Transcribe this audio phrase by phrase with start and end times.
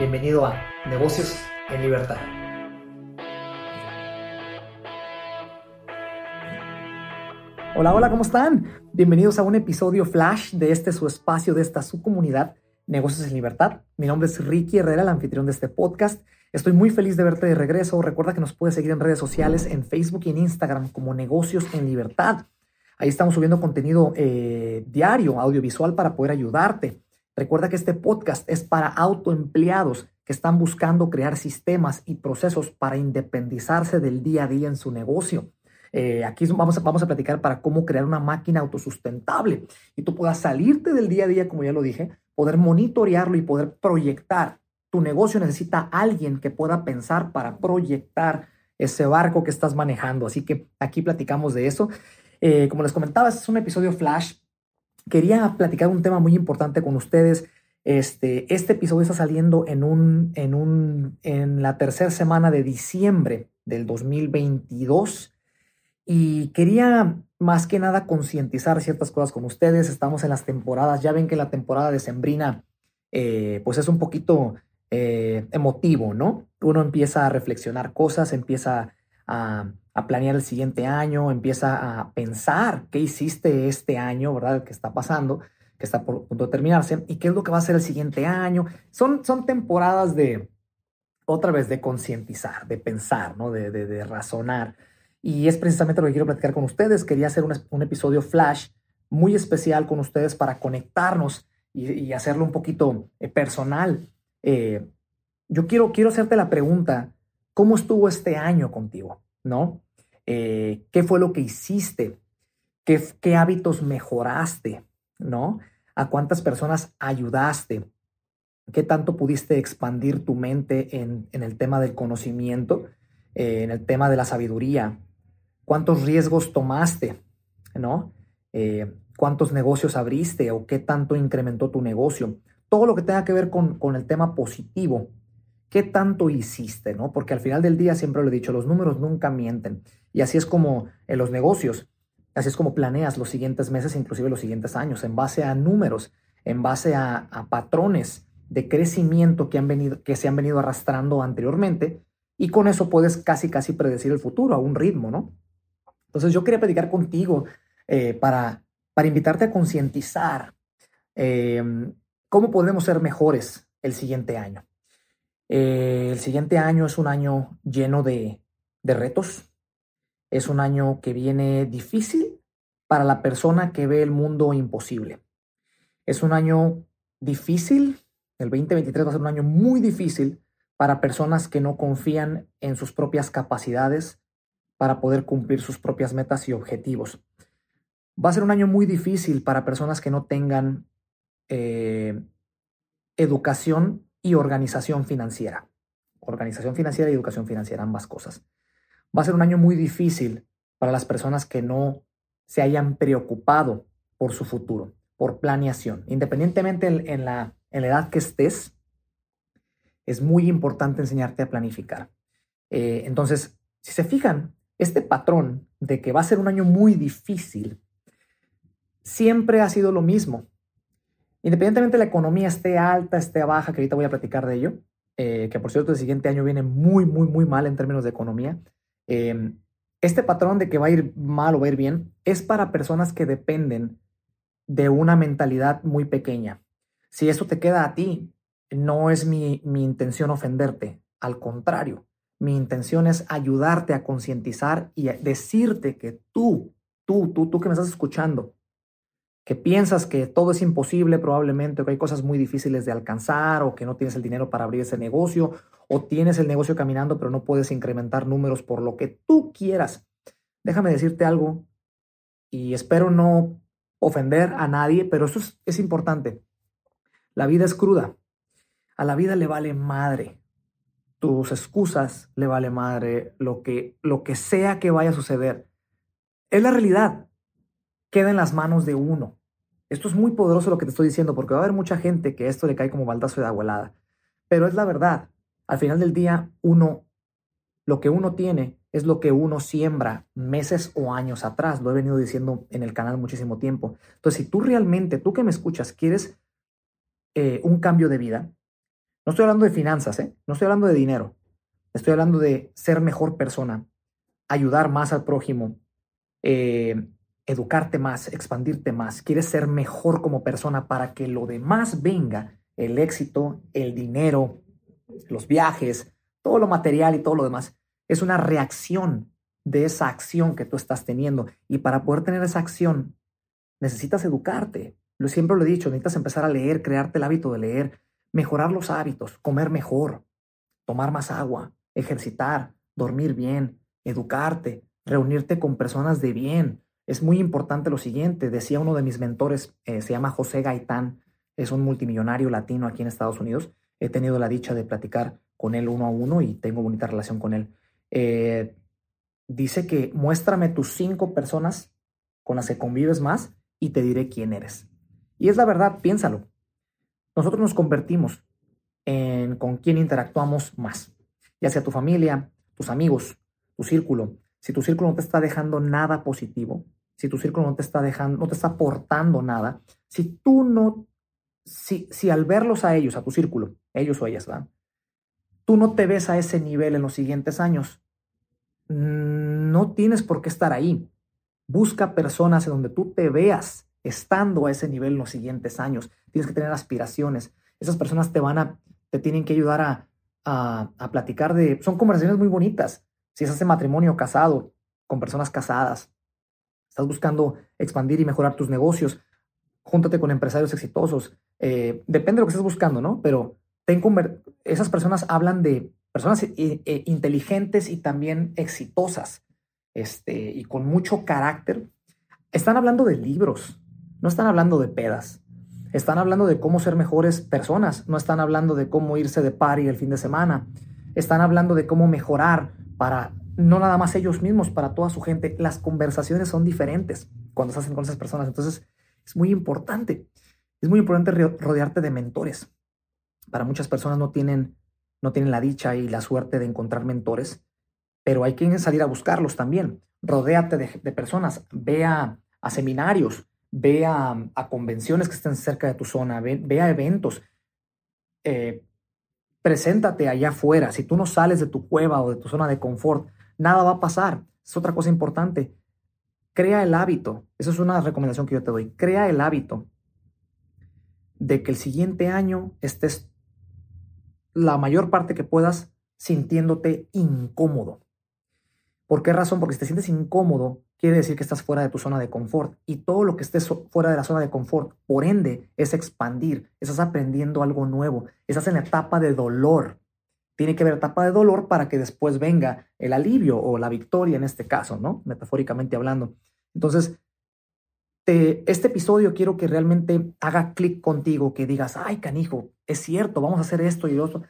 [0.00, 0.54] Bienvenido a
[0.88, 1.36] Negocios
[1.68, 2.16] en Libertad.
[7.76, 8.64] Hola, hola, ¿cómo están?
[8.94, 12.54] Bienvenidos a un episodio flash de este su espacio, de esta su comunidad,
[12.86, 13.82] Negocios en Libertad.
[13.98, 16.24] Mi nombre es Ricky Herrera, el anfitrión de este podcast.
[16.50, 18.00] Estoy muy feliz de verte de regreso.
[18.00, 21.66] Recuerda que nos puedes seguir en redes sociales, en Facebook y en Instagram como Negocios
[21.74, 22.46] en Libertad.
[22.96, 27.02] Ahí estamos subiendo contenido eh, diario, audiovisual, para poder ayudarte.
[27.40, 32.98] Recuerda que este podcast es para autoempleados que están buscando crear sistemas y procesos para
[32.98, 35.50] independizarse del día a día en su negocio.
[35.90, 40.14] Eh, aquí vamos a, vamos a platicar para cómo crear una máquina autosustentable y tú
[40.14, 44.60] puedas salirte del día a día, como ya lo dije, poder monitorearlo y poder proyectar.
[44.90, 50.26] Tu negocio necesita alguien que pueda pensar para proyectar ese barco que estás manejando.
[50.26, 51.88] Así que aquí platicamos de eso.
[52.42, 54.34] Eh, como les comentaba, es un episodio flash.
[55.08, 57.48] Quería platicar un tema muy importante con ustedes.
[57.84, 63.48] Este, este episodio está saliendo en, un, en, un, en la tercera semana de diciembre
[63.64, 65.34] del 2022
[66.04, 69.88] y quería más que nada concientizar ciertas cosas con ustedes.
[69.88, 72.64] Estamos en las temporadas, ya ven que la temporada de Sembrina
[73.12, 74.54] eh, pues es un poquito
[74.90, 76.46] eh, emotivo, ¿no?
[76.60, 78.94] Uno empieza a reflexionar cosas, empieza
[79.26, 84.64] a, a planear el siguiente año, empieza a pensar qué hiciste este año, ¿verdad?
[84.64, 85.40] Que está pasando,
[85.78, 88.66] que está por terminarse, y qué es lo que va a ser el siguiente año.
[88.90, 90.48] Son, son temporadas de,
[91.26, 93.50] otra vez, de concientizar, de pensar, ¿no?
[93.50, 94.76] De, de, razonar.
[95.22, 97.04] Y es precisamente lo que quiero platicar con ustedes.
[97.04, 98.68] Quería hacer un, un episodio flash
[99.08, 104.08] muy especial con ustedes para conectarnos y, y hacerlo un poquito eh, personal.
[104.42, 104.86] Eh,
[105.48, 107.12] yo quiero, quiero hacerte la pregunta,
[107.54, 109.20] ¿cómo estuvo este año contigo?
[109.44, 109.82] ¿No?
[110.26, 112.18] Eh, ¿Qué fue lo que hiciste?
[112.84, 114.84] ¿Qué, ¿Qué hábitos mejoraste?
[115.18, 115.58] ¿No?
[115.94, 117.84] ¿A cuántas personas ayudaste?
[118.72, 122.86] ¿Qué tanto pudiste expandir tu mente en, en el tema del conocimiento,
[123.34, 125.00] eh, en el tema de la sabiduría?
[125.64, 127.22] ¿Cuántos riesgos tomaste?
[127.74, 128.12] ¿No?
[128.52, 132.38] Eh, ¿Cuántos negocios abriste o qué tanto incrementó tu negocio?
[132.68, 135.10] Todo lo que tenga que ver con, con el tema positivo
[135.70, 136.94] ¿Qué tanto hiciste?
[136.94, 137.12] ¿no?
[137.12, 139.82] Porque al final del día, siempre lo he dicho, los números nunca mienten.
[140.12, 141.88] Y así es como en los negocios,
[142.34, 146.12] así es como planeas los siguientes meses, inclusive los siguientes años, en base a números,
[146.44, 152.02] en base a, patrones de crecimiento que, han venido, que se han venido arrastrando anteriormente.
[152.36, 155.32] Y con eso puedes casi, casi predecir el futuro a un ritmo, ¿no?
[156.06, 157.44] Entonces yo quería platicar contigo
[157.86, 160.52] eh, para, para invitarte a concientizar
[161.14, 161.62] eh,
[162.28, 164.64] cómo podemos ser mejores el siguiente año.
[165.52, 168.40] Eh, el siguiente año es un año lleno de,
[168.84, 169.50] retos.
[170.30, 172.40] Es un año que viene difícil
[172.86, 175.18] para la persona que ve el mundo imposible.
[176.06, 176.86] Es un año
[177.18, 177.98] difícil.
[178.38, 180.40] El 2023 va a ser un año muy difícil
[180.76, 184.20] para personas que no confían en sus propias capacidades
[184.76, 187.24] para poder cumplir sus propias metas y objetivos.
[188.24, 190.86] Va a ser un año muy difícil para personas que no tengan
[191.48, 192.22] eh,
[193.16, 195.68] educación y organización financiera.
[196.20, 198.42] Organización financiera y educación financiera, ambas cosas.
[199.16, 200.46] Va a ser un año muy difícil
[200.78, 202.02] para las personas que no
[202.46, 203.86] se hayan preocupado
[204.18, 206.04] por su futuro, por planeación.
[206.06, 208.74] Independientemente en, la, en la edad que estés,
[210.06, 212.10] es muy importante enseñarte a planificar.
[212.70, 216.94] Eh, entonces, si se fijan, este patrón de que va a ser un año muy
[216.94, 217.80] difícil,
[219.02, 220.46] siempre ha sido lo mismo.
[221.42, 224.72] Independientemente de la economía esté alta, esté baja, que ahorita voy a platicar de ello,
[225.16, 228.10] eh, que por cierto el siguiente año viene muy, muy, muy mal en términos de
[228.10, 228.58] economía.
[229.06, 229.52] Eh,
[230.00, 232.72] este patrón de que va a ir mal o va a ir bien es para
[232.72, 233.98] personas que dependen
[234.66, 236.62] de una mentalidad muy pequeña.
[237.10, 238.32] Si eso te queda a ti,
[238.70, 242.06] no es mi, mi intención ofenderte, al contrario,
[242.38, 246.72] mi intención es ayudarte a concientizar y a decirte que tú,
[247.04, 248.54] tú, tú, tú que me estás escuchando,
[249.50, 253.64] que piensas que todo es imposible probablemente, o que hay cosas muy difíciles de alcanzar,
[253.64, 255.54] o que no tienes el dinero para abrir ese negocio,
[255.88, 260.06] o tienes el negocio caminando pero no puedes incrementar números por lo que tú quieras.
[260.62, 261.64] Déjame decirte algo,
[262.48, 263.60] y espero no
[263.98, 266.44] ofender a nadie, pero eso es, es importante.
[267.34, 268.14] La vida es cruda.
[268.96, 270.38] A la vida le vale madre.
[271.18, 275.66] Tus excusas le vale madre lo que, lo que sea que vaya a suceder.
[276.50, 277.26] Es la realidad
[278.10, 279.39] queda en las manos de uno.
[279.90, 282.36] Esto es muy poderoso lo que te estoy diciendo, porque va a haber mucha gente
[282.36, 283.92] que esto le cae como baldazo de abuelada.
[284.48, 285.28] Pero es la verdad.
[285.66, 287.04] Al final del día, uno,
[287.86, 291.82] lo que uno tiene es lo que uno siembra meses o años atrás.
[291.82, 293.96] Lo he venido diciendo en el canal muchísimo tiempo.
[294.14, 296.38] Entonces, si tú realmente, tú que me escuchas, quieres
[297.34, 298.52] eh, un cambio de vida,
[299.26, 300.34] No estoy hablando de finanzas, ¿eh?
[300.46, 301.36] no estoy hablando de dinero.
[301.92, 303.86] Estoy hablando de ser mejor persona,
[304.48, 305.76] ayudar más al prójimo,
[306.42, 307.06] eh,
[307.50, 309.22] educarte más, expandirte más.
[309.22, 314.62] Quieres ser mejor como persona para que lo demás venga, el éxito, el dinero,
[315.28, 316.12] los viajes,
[316.42, 317.76] todo lo material y todo lo demás.
[318.08, 319.32] Es una reacción
[319.64, 321.46] de esa acción que tú estás teniendo.
[321.68, 323.16] Y para poder tener esa acción,
[323.80, 324.96] necesitas educarte.
[325.18, 328.00] Lo siempre lo he dicho, necesitas empezar a leer, crearte el hábito de leer,
[328.32, 330.24] mejorar los hábitos, comer mejor,
[330.86, 336.82] tomar más agua, ejercitar, dormir bien, educarte, reunirte con personas de bien.
[337.10, 341.20] Es muy importante lo siguiente, decía uno de mis mentores, eh, se llama José Gaitán,
[341.56, 343.72] es un multimillonario latino aquí en Estados Unidos.
[343.98, 347.40] He tenido la dicha de platicar con él uno a uno y tengo bonita relación
[347.40, 347.74] con él.
[348.12, 348.76] Eh,
[349.48, 351.92] dice que muéstrame tus cinco personas
[352.44, 354.86] con las que convives más y te diré quién eres.
[355.36, 356.46] Y es la verdad, piénsalo.
[357.34, 358.44] Nosotros nos convertimos
[359.04, 361.12] en con quién interactuamos más,
[361.60, 363.36] ya sea tu familia, tus amigos,
[363.76, 364.36] tu círculo.
[364.60, 366.84] Si tu círculo no te está dejando nada positivo,
[367.20, 371.06] si tu círculo no te está dejando, no te está aportando nada, si tú no,
[371.66, 374.68] si, si al verlos a ellos, a tu círculo, ellos o ellas, ¿verdad?
[375.66, 378.00] Tú no te ves a ese nivel en los siguientes años,
[378.88, 381.10] no tienes por qué estar ahí.
[381.66, 386.10] Busca personas en donde tú te veas estando a ese nivel en los siguientes años.
[386.32, 387.52] Tienes que tener aspiraciones.
[387.80, 388.80] Esas personas te van a,
[389.10, 390.08] te tienen que ayudar a,
[390.96, 393.04] a, platicar de, son conversaciones muy bonitas.
[393.34, 394.72] Si es ese matrimonio casado,
[395.06, 396.10] con personas casadas,
[396.90, 399.20] estás buscando expandir y mejorar tus negocios,
[399.82, 401.36] júntate con empresarios exitosos.
[401.58, 403.22] Eh, depende de lo que estés buscando, ¿no?
[403.22, 403.56] Pero
[404.64, 409.42] esas personas hablan de personas eh, eh, inteligentes y también exitosas,
[409.94, 411.88] este, y con mucho carácter,
[412.52, 413.80] están hablando de libros,
[414.20, 415.42] no están hablando de pedas,
[415.92, 419.88] están hablando de cómo ser mejores personas, no están hablando de cómo irse de party
[419.88, 420.66] el fin de semana,
[421.14, 423.32] están hablando de cómo mejorar para
[423.68, 425.56] no nada más ellos mismos, para toda su gente.
[425.58, 428.86] Las conversaciones son diferentes cuando se hacen con esas personas, entonces
[429.24, 430.26] es muy importante,
[430.80, 432.72] es muy importante rodearte de mentores.
[433.50, 434.76] Para muchas personas no tienen
[435.22, 437.62] no tienen la dicha y la suerte de encontrar mentores,
[438.24, 440.02] pero hay que salir a buscarlos también.
[440.22, 446.40] Rodéate de, personas, ve a, seminarios, ve a, convenciones que estén cerca de tu zona,
[446.40, 447.42] ve, a eventos.
[448.44, 448.82] Eh,
[449.62, 450.92] preséntate allá afuera.
[450.92, 453.28] Si tú no sales de tu cueva o de tu zona de confort,
[453.60, 454.42] nada va a pasar.
[454.64, 455.76] Es otra cosa importante.
[456.54, 457.44] Crea el hábito.
[457.58, 458.90] Esa es una recomendación que yo te doy.
[458.96, 459.86] Crea el hábito
[461.38, 463.30] de que el siguiente año estés
[464.54, 468.00] la mayor parte que puedas sintiéndote incómodo.
[469.06, 469.60] ¿Por qué razón?
[469.60, 472.78] Porque si te sientes incómodo, quiere decir que estás fuera de tu zona de confort.
[472.86, 476.70] Y todo lo que estés fuera de la zona de confort, por ende, es expandir.
[476.80, 478.24] Estás aprendiendo algo nuevo.
[478.46, 479.99] Estás en la etapa de dolor.
[480.60, 484.36] Tiene que haber etapa de dolor para que después venga el alivio o la victoria
[484.36, 485.22] en este caso, ¿no?
[485.24, 486.34] Metafóricamente hablando.
[486.74, 487.18] Entonces,
[488.26, 493.56] este episodio quiero que realmente haga clic contigo, que digas, ay, canijo, es cierto, vamos
[493.56, 494.42] a hacer esto y otro.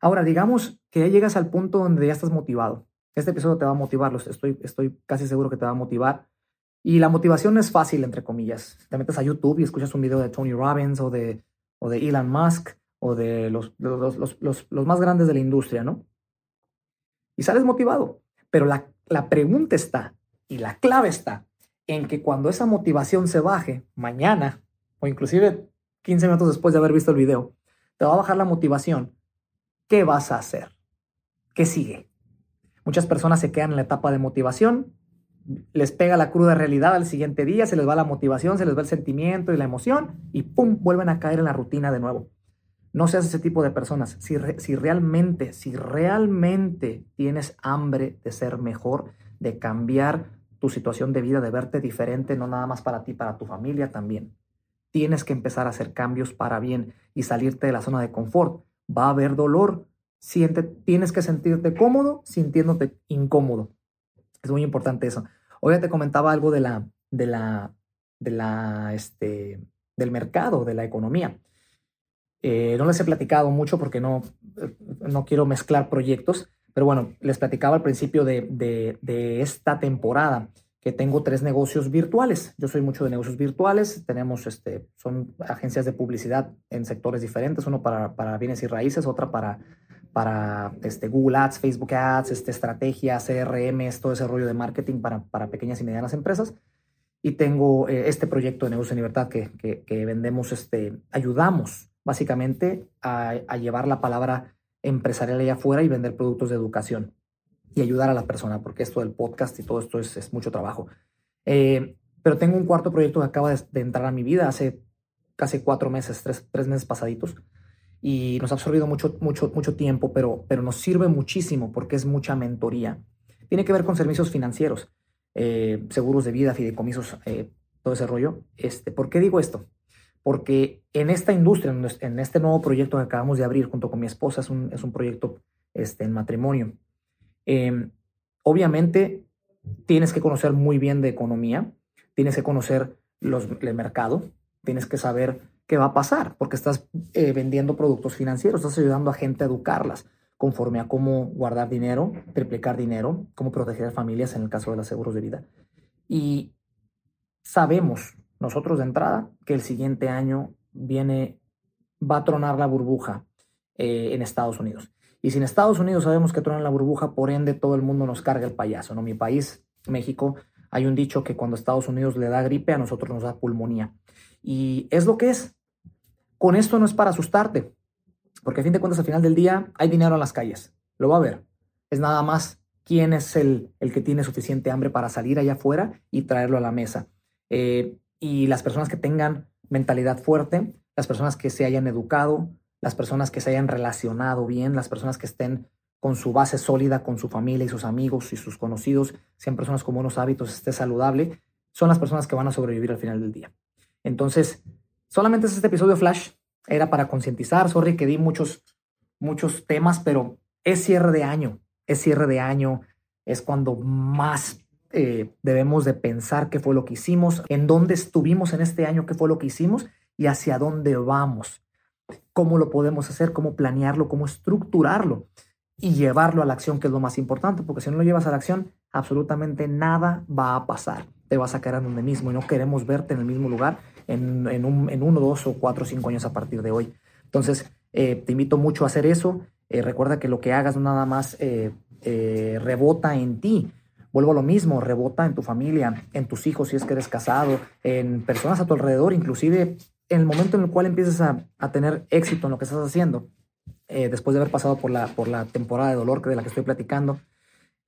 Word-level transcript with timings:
Ahora, 0.00 0.24
digamos 0.24 0.80
que 0.88 1.00
ya 1.00 1.08
llegas 1.08 1.36
al 1.36 1.50
punto 1.50 1.80
donde 1.80 2.06
ya 2.06 2.14
estás 2.14 2.30
motivado. 2.30 2.86
Este 3.14 3.32
episodio 3.32 3.58
te 3.58 3.66
va 3.66 3.72
a 3.72 3.74
motivar, 3.74 4.14
estoy, 4.14 4.58
estoy 4.62 4.98
casi 5.04 5.28
seguro 5.28 5.50
que 5.50 5.58
te 5.58 5.66
va 5.66 5.72
a 5.72 5.74
motivar. 5.74 6.28
Y 6.82 6.98
la 6.98 7.10
motivación 7.10 7.58
es 7.58 7.70
fácil, 7.70 8.04
entre 8.04 8.24
comillas. 8.24 8.78
Te 8.88 8.96
metes 8.96 9.18
a 9.18 9.22
YouTube 9.22 9.58
y 9.58 9.64
escuchas 9.64 9.94
un 9.94 10.00
video 10.00 10.18
de 10.18 10.30
Tony 10.30 10.54
Robbins 10.54 10.98
o 10.98 11.10
de, 11.10 11.44
o 11.78 11.90
de 11.90 12.08
Elon 12.08 12.30
Musk 12.30 12.77
o 12.98 13.14
de 13.14 13.50
los, 13.50 13.72
los, 13.78 14.16
los, 14.40 14.66
los, 14.70 14.86
más 14.86 15.00
grandes 15.00 15.26
de 15.26 15.34
la 15.34 15.40
industria, 15.40 15.84
¿no? 15.84 16.04
Y 17.36 17.42
sales 17.42 17.64
motivado. 17.64 18.22
Pero 18.50 18.66
la, 18.66 18.90
la 19.06 19.28
pregunta 19.28 19.76
está, 19.76 20.14
y 20.48 20.58
la 20.58 20.78
clave 20.78 21.08
está, 21.08 21.46
en 21.86 22.08
que 22.08 22.22
cuando 22.22 22.48
esa 22.48 22.66
motivación 22.66 23.28
se 23.28 23.40
baje 23.40 23.86
mañana 23.94 24.62
o 25.00 25.06
inclusive 25.06 25.68
15 26.02 26.26
minutos 26.26 26.48
después 26.48 26.72
de 26.72 26.78
haber 26.78 26.92
visto 26.92 27.10
el 27.10 27.16
video, 27.16 27.54
te 27.96 28.04
va 28.04 28.14
a 28.14 28.18
bajar 28.18 28.36
la 28.36 28.44
motivación. 28.44 29.14
¿Qué 29.88 30.04
vas 30.04 30.32
a 30.32 30.38
hacer? 30.38 30.76
¿Qué 31.54 31.66
sigue? 31.66 32.10
Muchas 32.84 33.06
personas 33.06 33.40
se 33.40 33.52
quedan 33.52 33.70
en 33.70 33.76
la 33.76 33.82
etapa 33.82 34.10
de 34.10 34.18
motivación, 34.18 34.94
les 35.72 35.92
pega 35.92 36.16
la 36.16 36.30
cruda 36.30 36.54
realidad 36.54 36.94
al 36.94 37.06
siguiente 37.06 37.44
día, 37.44 37.66
se 37.66 37.76
les 37.76 37.88
va 37.88 37.96
la 37.96 38.04
motivación, 38.04 38.58
se 38.58 38.66
les 38.66 38.76
va 38.76 38.82
el 38.82 38.86
sentimiento 38.86 39.52
y 39.52 39.56
la 39.56 39.64
emoción 39.64 40.16
y 40.32 40.42
¡pum! 40.42 40.78
vuelven 40.80 41.08
a 41.08 41.18
caer 41.18 41.38
en 41.38 41.46
la 41.46 41.52
rutina 41.52 41.90
de 41.90 42.00
nuevo. 42.00 42.30
No 42.92 43.08
seas 43.08 43.26
ese 43.26 43.38
tipo 43.38 43.62
de 43.62 43.70
personas. 43.70 44.16
Si, 44.20 44.36
si 44.58 44.76
realmente, 44.76 45.52
si 45.52 45.74
realmente 45.74 47.04
tienes 47.16 47.56
hambre 47.62 48.18
de 48.24 48.32
ser 48.32 48.58
mejor, 48.58 49.12
de 49.40 49.58
cambiar 49.58 50.26
tu 50.58 50.68
situación 50.68 51.12
de 51.12 51.22
vida, 51.22 51.40
de 51.40 51.50
verte 51.50 51.80
diferente, 51.80 52.36
no 52.36 52.46
nada 52.46 52.66
más 52.66 52.82
para 52.82 53.04
ti, 53.04 53.14
para 53.14 53.38
tu 53.38 53.46
familia 53.46 53.92
también. 53.92 54.34
Tienes 54.90 55.24
que 55.24 55.32
empezar 55.32 55.66
a 55.66 55.70
hacer 55.70 55.92
cambios 55.92 56.32
para 56.32 56.58
bien 56.60 56.94
y 57.14 57.22
salirte 57.24 57.66
de 57.66 57.72
la 57.72 57.82
zona 57.82 58.00
de 58.00 58.10
confort. 58.10 58.64
Va 58.90 59.06
a 59.06 59.10
haber 59.10 59.36
dolor. 59.36 59.86
Siente, 60.18 60.62
tienes 60.62 61.12
que 61.12 61.22
sentirte 61.22 61.74
cómodo 61.74 62.22
sintiéndote 62.24 62.96
incómodo. 63.06 63.70
Es 64.42 64.50
muy 64.50 64.62
importante 64.62 65.06
eso. 65.06 65.24
Hoy 65.60 65.74
ya 65.74 65.80
te 65.80 65.88
comentaba 65.88 66.32
algo 66.32 66.50
de 66.50 66.60
la, 66.60 66.88
de 67.10 67.26
la, 67.26 67.72
de 68.18 68.30
la, 68.30 68.94
este, 68.94 69.60
del 69.96 70.10
mercado, 70.10 70.64
de 70.64 70.74
la 70.74 70.84
economía. 70.84 71.38
Eh, 72.42 72.76
no 72.78 72.84
les 72.84 73.00
he 73.00 73.04
platicado 73.04 73.50
mucho 73.50 73.78
porque 73.78 74.00
no, 74.00 74.22
no 75.00 75.24
quiero 75.24 75.46
mezclar 75.46 75.88
proyectos, 75.88 76.48
pero 76.78 76.86
bueno, 76.86 77.14
les 77.20 77.38
platicaba 77.38 77.76
al 77.76 77.82
principio 77.82 78.24
de, 78.24 78.98
esta 79.40 79.80
temporada 79.80 80.48
que 80.80 80.92
tengo 80.92 81.24
tres 81.24 81.42
negocios 81.42 81.90
virtuales. 81.90 82.54
Yo 82.56 82.68
soy 82.68 82.82
mucho 82.82 83.02
de 83.02 83.10
negocios 83.10 83.36
virtuales. 83.36 84.04
Tenemos, 84.06 84.46
este, 84.46 84.86
son 84.94 85.34
agencias 85.40 85.84
de 85.84 85.92
publicidad 85.92 86.52
en 86.70 86.84
sectores 86.84 87.20
diferentes, 87.20 87.66
uno 87.66 87.82
para, 87.82 88.14
para 88.14 88.38
bienes 88.38 88.62
y 88.62 88.68
raíces, 88.68 89.06
otra 89.06 89.32
para, 89.32 89.58
para 90.12 90.72
este, 90.84 91.08
Google 91.08 91.38
Ads, 91.38 91.58
Facebook 91.58 91.92
Ads, 91.92 92.30
este, 92.30 92.52
estrategia, 92.52 93.18
CRM, 93.18 93.90
todo 94.00 94.12
ese 94.12 94.28
rollo 94.28 94.46
de 94.46 94.54
marketing 94.54 95.00
para, 95.00 95.24
para 95.24 95.48
pequeñas 95.48 95.80
y 95.80 95.84
medianas 95.84 96.14
empresas. 96.14 96.54
Y 97.22 97.32
tengo 97.32 97.88
eh, 97.88 98.08
este 98.08 98.28
proyecto 98.28 98.66
de 98.66 98.70
negocio 98.70 98.92
en 98.92 98.98
libertad 98.98 99.28
que, 99.28 99.50
que, 99.58 99.82
que 99.82 100.06
vendemos, 100.06 100.52
este, 100.52 100.96
ayudamos 101.10 101.90
básicamente 102.08 102.88
a, 103.02 103.34
llevar 103.58 103.86
la 103.86 104.00
palabra 104.00 104.56
empresarial 104.80 105.40
allá 105.40 105.52
afuera 105.52 105.82
y 105.82 105.88
vender 105.88 106.16
productos 106.16 106.48
de 106.48 106.54
educación 106.56 107.12
y 107.74 107.82
ayudar 107.82 108.08
a 108.08 108.14
la 108.14 108.24
persona, 108.24 108.62
porque 108.62 108.82
esto 108.82 109.00
del 109.00 109.10
podcast 109.10 109.58
y 109.58 109.62
todo 109.62 109.78
esto 109.78 109.98
es, 109.98 110.32
mucho 110.32 110.50
trabajo. 110.50 110.86
Eh, 111.44 111.96
pero 112.22 112.38
tengo 112.38 112.56
un 112.56 112.64
cuarto 112.64 112.90
proyecto 112.90 113.20
que 113.20 113.26
acaba 113.26 113.54
de, 113.54 113.80
entrar 113.80 114.06
a 114.06 114.10
mi 114.10 114.22
vida 114.22 114.48
hace 114.48 114.80
casi 115.36 115.60
cuatro 115.60 115.90
meses, 115.90 116.22
tres, 116.22 116.48
tres, 116.50 116.66
meses 116.66 116.86
pasaditos, 116.86 117.36
y 118.00 118.38
nos 118.40 118.52
ha 118.52 118.54
absorbido 118.54 118.86
mucho, 118.86 119.18
mucho, 119.20 119.52
mucho 119.54 119.76
tiempo, 119.76 120.14
pero, 120.14 120.46
pero 120.48 120.62
nos 120.62 120.76
sirve 120.76 121.08
muchísimo 121.08 121.72
porque 121.72 121.94
es 121.94 122.06
mucha 122.06 122.34
mentoría. 122.34 123.02
Tiene 123.50 123.66
que 123.66 123.74
ver 123.74 123.84
con 123.84 123.96
servicios 123.96 124.30
financieros, 124.30 124.90
eh, 125.34 125.86
seguros 125.90 126.24
de 126.24 126.32
vida, 126.32 126.54
fideicomisos, 126.54 127.18
eh, 127.26 127.50
todo 127.82 127.92
ese 127.92 128.06
rollo. 128.06 128.44
Este, 128.56 128.92
¿Por 128.92 129.10
qué 129.10 129.20
digo 129.20 129.40
esto? 129.40 129.66
Porque 130.28 130.82
en 130.92 131.08
esta 131.08 131.32
industria, 131.32 131.74
en 132.00 132.18
este 132.18 132.38
nuevo 132.38 132.60
proyecto 132.60 132.98
que 132.98 133.04
acabamos 133.04 133.38
de 133.38 133.44
abrir 133.44 133.64
junto 133.64 133.90
con 133.90 133.98
mi 133.98 134.06
esposa, 134.06 134.42
es 134.42 134.50
un, 134.50 134.70
es 134.74 134.84
un 134.84 134.92
proyecto 134.92 135.40
este, 135.72 136.04
en 136.04 136.12
matrimonio. 136.12 136.74
Em, 137.46 137.92
obviamente 138.42 139.24
tienes 139.86 140.12
que 140.12 140.20
conocer 140.20 140.52
muy 140.52 140.76
bien 140.76 141.00
de 141.00 141.08
economía, 141.08 141.72
tienes 142.12 142.36
que 142.36 142.42
conocer 142.42 142.94
los, 143.20 143.48
el 143.62 143.72
mercado, 143.72 144.22
tienes 144.64 144.84
que 144.84 144.98
saber 144.98 145.40
qué 145.66 145.78
va 145.78 145.86
a 145.86 145.94
pasar, 145.94 146.36
porque 146.36 146.56
estás 146.56 146.86
eh, 147.14 147.32
vendiendo 147.32 147.74
productos 147.74 148.14
financieros, 148.14 148.60
estás 148.60 148.76
ayudando 148.76 149.08
a 149.08 149.14
gente 149.14 149.44
a 149.44 149.46
educarlas 149.46 150.04
conforme 150.36 150.78
a 150.78 150.88
cómo 150.88 151.24
guardar 151.24 151.70
dinero, 151.70 152.12
triplicar 152.34 152.76
dinero, 152.76 153.24
cómo 153.34 153.50
proteger 153.50 153.86
a 153.86 153.92
familias 153.92 154.36
en 154.36 154.42
el 154.42 154.50
caso 154.50 154.72
de 154.72 154.76
los 154.76 154.88
seguros 154.88 155.14
de 155.14 155.22
vida. 155.22 155.44
Y 156.06 156.52
sabemos 157.42 158.17
nosotros 158.40 158.78
de 158.78 158.84
entrada 158.84 159.30
que 159.44 159.54
el 159.54 159.60
siguiente 159.60 160.08
año 160.08 160.54
viene, 160.72 161.38
va 162.00 162.18
a 162.18 162.24
tronar 162.24 162.58
la 162.58 162.66
burbuja 162.66 163.24
eh, 163.76 164.10
en 164.12 164.22
Estados 164.22 164.60
Unidos. 164.60 164.90
Y 165.20 165.30
si 165.30 165.38
en 165.38 165.44
Estados 165.44 165.78
Unidos 165.78 166.04
sabemos 166.04 166.32
que 166.32 166.40
trona 166.40 166.60
la 166.60 166.70
burbuja, 166.70 167.14
por 167.14 167.30
ende 167.30 167.54
todo 167.54 167.74
el 167.74 167.82
mundo 167.82 168.06
nos 168.06 168.22
carga 168.22 168.46
el 168.46 168.54
payaso, 168.54 168.94
¿no? 168.94 169.02
Mi 169.02 169.14
país, 169.14 169.64
México, 169.88 170.36
hay 170.70 170.86
un 170.86 170.94
dicho 170.94 171.24
que 171.24 171.36
cuando 171.36 171.56
Estados 171.56 171.88
Unidos 171.88 172.16
le 172.16 172.28
da 172.28 172.42
gripe, 172.42 172.72
a 172.72 172.78
nosotros 172.78 173.10
nos 173.10 173.22
da 173.22 173.36
pulmonía. 173.36 173.94
Y 174.42 174.86
es 174.90 175.06
lo 175.06 175.18
que 175.18 175.30
es. 175.30 175.56
Con 176.36 176.54
esto 176.54 176.78
no 176.78 176.84
es 176.84 176.94
para 176.94 177.10
asustarte, 177.10 177.74
porque 178.44 178.60
a 178.60 178.64
fin 178.64 178.72
de 178.72 178.78
cuentas 178.78 179.00
al 179.00 179.04
final 179.04 179.22
del 179.22 179.34
día 179.34 179.72
hay 179.74 179.88
dinero 179.88 180.14
en 180.14 180.20
las 180.20 180.32
calles. 180.32 180.72
Lo 180.98 181.08
va 181.08 181.16
a 181.16 181.20
ver. 181.20 181.44
Es 181.90 181.98
nada 181.98 182.22
más 182.22 182.60
quién 182.84 183.12
es 183.12 183.34
el, 183.34 183.72
el 183.80 183.92
que 183.92 184.00
tiene 184.00 184.22
suficiente 184.22 184.70
hambre 184.70 184.90
para 184.90 185.08
salir 185.08 185.38
allá 185.38 185.54
afuera 185.54 186.00
y 186.12 186.22
traerlo 186.22 186.58
a 186.58 186.60
la 186.60 186.70
mesa. 186.70 187.08
Eh, 187.50 187.96
y 188.20 188.46
las 188.46 188.62
personas 188.62 188.88
que 188.88 188.96
tengan 188.96 189.48
mentalidad 189.68 190.18
fuerte, 190.18 190.74
las 190.96 191.06
personas 191.06 191.36
que 191.36 191.50
se 191.50 191.64
hayan 191.64 191.86
educado, 191.86 192.50
las 192.80 192.94
personas 192.94 193.30
que 193.30 193.40
se 193.40 193.50
hayan 193.50 193.68
relacionado 193.68 194.46
bien, 194.46 194.74
las 194.74 194.88
personas 194.88 195.18
que 195.18 195.26
estén 195.26 195.68
con 196.00 196.16
su 196.16 196.32
base 196.32 196.58
sólida, 196.58 197.02
con 197.02 197.18
su 197.18 197.28
familia 197.28 197.64
y 197.64 197.68
sus 197.68 197.84
amigos 197.84 198.32
y 198.32 198.36
sus 198.36 198.56
conocidos, 198.56 199.14
sean 199.36 199.56
personas 199.56 199.82
con 199.82 199.94
buenos 199.94 200.18
hábitos, 200.18 200.52
esté 200.52 200.72
saludable, 200.72 201.42
son 201.72 201.88
las 201.88 201.98
personas 201.98 202.26
que 202.26 202.36
van 202.36 202.46
a 202.46 202.52
sobrevivir 202.52 202.90
al 202.92 202.98
final 202.98 203.20
del 203.20 203.32
día. 203.32 203.52
Entonces, 204.04 204.62
solamente 205.08 205.46
es 205.46 205.54
este 205.54 205.66
episodio 205.66 205.96
flash, 205.96 206.30
era 206.66 206.90
para 206.90 207.08
concientizar, 207.08 207.68
sorry 207.68 207.96
que 207.96 208.06
di 208.06 208.18
muchos, 208.18 208.62
muchos 209.18 209.66
temas, 209.66 209.98
pero 210.00 210.38
es 210.64 210.84
cierre 210.84 211.12
de 211.12 211.24
año, 211.24 211.60
es 211.86 212.00
cierre 212.00 212.26
de 212.26 212.40
año, 212.40 212.82
es 213.24 213.42
cuando 213.42 213.74
más 213.76 214.60
eh, 214.92 215.30
debemos 215.42 215.84
de 215.84 215.94
pensar 215.94 216.50
qué 216.50 216.60
fue 216.60 216.74
lo 216.74 216.84
que 216.84 216.94
hicimos, 216.94 217.42
en 217.48 217.66
dónde 217.66 217.94
estuvimos 217.94 218.52
en 218.52 218.60
este 218.60 218.86
año, 218.86 219.06
qué 219.06 219.14
fue 219.14 219.28
lo 219.28 219.38
que 219.38 219.46
hicimos 219.46 219.86
y 220.16 220.26
hacia 220.26 220.58
dónde 220.58 220.96
vamos, 220.96 221.62
cómo 222.32 222.58
lo 222.58 222.70
podemos 222.70 223.10
hacer, 223.10 223.32
cómo 223.32 223.54
planearlo, 223.54 224.08
cómo 224.08 224.26
estructurarlo 224.26 225.26
y 225.76 225.94
llevarlo 225.94 226.42
a 226.42 226.44
la 226.44 226.54
acción, 226.54 226.80
que 226.80 226.88
es 226.88 226.92
lo 226.92 227.00
más 227.00 227.18
importante, 227.18 227.62
porque 227.62 227.80
si 227.80 227.90
no 227.90 227.98
lo 227.98 228.02
llevas 228.02 228.26
a 228.26 228.30
la 228.30 228.36
acción, 228.36 228.72
absolutamente 228.92 229.68
nada 229.68 230.24
va 230.28 230.56
a 230.56 230.66
pasar. 230.66 231.06
Te 231.28 231.36
vas 231.36 231.54
a 231.54 231.60
quedar 231.60 231.82
donde 231.82 232.02
mismo 232.02 232.30
y 232.30 232.34
no 232.34 232.40
queremos 232.46 232.86
verte 232.86 233.14
en 233.14 233.20
el 233.20 233.26
mismo 233.26 233.48
lugar 233.48 233.78
en, 234.06 234.48
en, 234.48 234.64
un, 234.64 234.90
en 234.90 235.02
uno, 235.02 235.20
dos 235.20 235.46
o 235.46 235.54
cuatro 235.54 235.84
o 235.84 235.86
cinco 235.86 236.08
años 236.08 236.24
a 236.24 236.32
partir 236.32 236.62
de 236.62 236.70
hoy. 236.70 236.92
Entonces, 237.24 237.70
eh, 237.92 238.16
te 238.16 238.32
invito 238.32 238.56
mucho 238.56 238.84
a 238.84 238.86
hacer 238.88 239.06
eso. 239.06 239.42
Eh, 239.68 239.82
recuerda 239.82 240.18
que 240.18 240.28
lo 240.28 240.40
que 240.40 240.52
hagas 240.52 240.76
nada 240.76 241.06
más 241.06 241.36
eh, 241.38 241.72
rebota 242.62 243.14
en 243.14 243.40
ti. 243.40 243.70
Vuelvo 244.12 244.32
a 244.32 244.34
lo 244.34 244.42
mismo, 244.42 244.80
rebota 244.80 245.26
en 245.26 245.34
tu 245.34 245.42
familia, 245.42 246.06
en 246.12 246.26
tus 246.26 246.46
hijos 246.46 246.68
si 246.68 246.76
es 246.76 246.84
que 246.84 246.94
eres 246.94 247.08
casado, 247.08 247.60
en 247.82 248.22
personas 248.22 248.60
a 248.60 248.66
tu 248.66 248.74
alrededor, 248.74 249.12
inclusive 249.12 249.76
en 250.08 250.20
el 250.20 250.26
momento 250.26 250.56
en 250.56 250.64
el 250.64 250.70
cual 250.70 250.86
empieces 250.86 251.20
a, 251.20 251.46
a 251.58 251.72
tener 251.72 252.06
éxito 252.10 252.46
en 252.46 252.52
lo 252.52 252.58
que 252.58 252.64
estás 252.64 252.86
haciendo 252.86 253.28
eh, 253.88 254.08
después 254.10 254.34
de 254.34 254.40
haber 254.40 254.52
pasado 254.52 254.76
por 254.76 254.90
la, 254.90 255.06
por 255.08 255.28
la 255.28 255.46
temporada 255.46 255.90
de 255.90 255.96
dolor 255.96 256.22
de 256.22 256.36
la 256.36 256.42
que 256.42 256.48
estoy 256.48 256.62
platicando, 256.62 257.20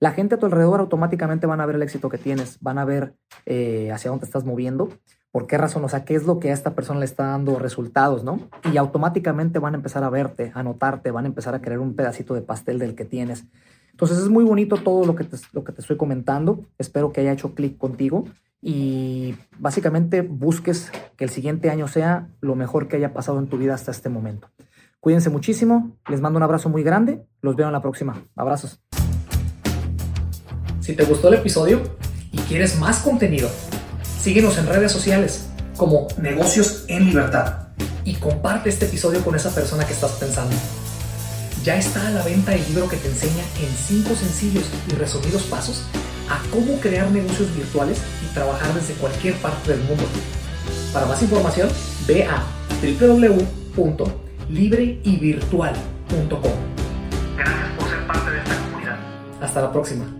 la 0.00 0.12
gente 0.12 0.34
a 0.34 0.38
tu 0.38 0.46
alrededor 0.46 0.80
automáticamente 0.80 1.46
van 1.46 1.60
a 1.60 1.66
ver 1.66 1.76
el 1.76 1.82
éxito 1.82 2.08
que 2.08 2.16
tienes, 2.16 2.58
van 2.60 2.78
a 2.78 2.86
ver 2.86 3.14
eh, 3.44 3.92
hacia 3.92 4.10
dónde 4.10 4.24
estás 4.24 4.44
moviendo, 4.44 4.88
por 5.30 5.46
qué 5.46 5.58
razón, 5.58 5.84
o 5.84 5.90
sea, 5.90 6.06
qué 6.06 6.14
es 6.14 6.24
lo 6.24 6.40
que 6.40 6.50
a 6.50 6.54
esta 6.54 6.74
persona 6.74 7.00
le 7.00 7.04
está 7.04 7.26
dando 7.26 7.58
resultados, 7.58 8.24
¿no? 8.24 8.48
Y 8.72 8.78
automáticamente 8.78 9.58
van 9.58 9.74
a 9.74 9.76
empezar 9.76 10.02
a 10.02 10.08
verte, 10.08 10.52
a 10.54 10.62
notarte, 10.62 11.10
van 11.10 11.26
a 11.26 11.28
empezar 11.28 11.54
a 11.54 11.60
querer 11.60 11.78
un 11.78 11.94
pedacito 11.94 12.32
de 12.34 12.40
pastel 12.40 12.78
del 12.78 12.94
que 12.94 13.04
tienes. 13.04 13.44
Entonces 14.00 14.24
es 14.24 14.30
muy 14.30 14.44
bonito 14.44 14.78
todo 14.78 15.04
lo 15.04 15.14
que 15.14 15.24
te, 15.24 15.36
lo 15.52 15.62
que 15.62 15.72
te 15.72 15.82
estoy 15.82 15.98
comentando. 15.98 16.64
Espero 16.78 17.12
que 17.12 17.20
haya 17.20 17.32
hecho 17.32 17.54
clic 17.54 17.76
contigo 17.76 18.24
y 18.62 19.34
básicamente 19.58 20.22
busques 20.22 20.90
que 21.18 21.24
el 21.24 21.28
siguiente 21.28 21.68
año 21.68 21.86
sea 21.86 22.30
lo 22.40 22.54
mejor 22.54 22.88
que 22.88 22.96
haya 22.96 23.12
pasado 23.12 23.38
en 23.38 23.48
tu 23.48 23.58
vida 23.58 23.74
hasta 23.74 23.90
este 23.90 24.08
momento. 24.08 24.48
Cuídense 25.00 25.28
muchísimo, 25.28 25.98
les 26.08 26.22
mando 26.22 26.38
un 26.38 26.42
abrazo 26.42 26.70
muy 26.70 26.82
grande, 26.82 27.26
los 27.42 27.56
veo 27.56 27.66
en 27.66 27.74
la 27.74 27.82
próxima. 27.82 28.24
Abrazos. 28.36 28.80
Si 30.80 30.96
te 30.96 31.04
gustó 31.04 31.28
el 31.28 31.34
episodio 31.34 31.82
y 32.32 32.38
quieres 32.38 32.80
más 32.80 33.00
contenido, 33.00 33.50
síguenos 34.02 34.56
en 34.56 34.66
redes 34.66 34.92
sociales 34.92 35.46
como 35.76 36.08
Negocios 36.16 36.86
en 36.88 37.04
Libertad 37.04 37.68
y 38.06 38.14
comparte 38.14 38.70
este 38.70 38.86
episodio 38.86 39.22
con 39.22 39.34
esa 39.34 39.54
persona 39.54 39.84
que 39.84 39.92
estás 39.92 40.12
pensando. 40.12 40.56
Ya 41.64 41.76
está 41.76 42.06
a 42.06 42.10
la 42.10 42.22
venta 42.22 42.54
el 42.54 42.64
libro 42.68 42.88
que 42.88 42.96
te 42.96 43.08
enseña 43.08 43.44
en 43.60 44.04
5 44.04 44.14
sencillos 44.14 44.64
y 44.90 44.94
resumidos 44.94 45.42
pasos 45.42 45.82
a 46.28 46.40
cómo 46.50 46.80
crear 46.80 47.10
negocios 47.10 47.54
virtuales 47.54 47.98
y 48.24 48.34
trabajar 48.34 48.72
desde 48.74 48.94
cualquier 48.94 49.34
parte 49.36 49.72
del 49.72 49.80
mundo. 49.80 50.04
Para 50.92 51.06
más 51.06 51.22
información, 51.22 51.68
ve 52.06 52.24
a 52.24 52.42
www 52.82 54.20
libreyvirtual.com. 54.50 56.52
Gracias 57.36 57.68
por 57.78 57.88
ser 57.88 58.06
parte 58.06 58.30
de 58.30 58.38
esta 58.38 58.56
comunidad. 58.64 58.98
Hasta 59.40 59.62
la 59.62 59.72
próxima. 59.72 60.19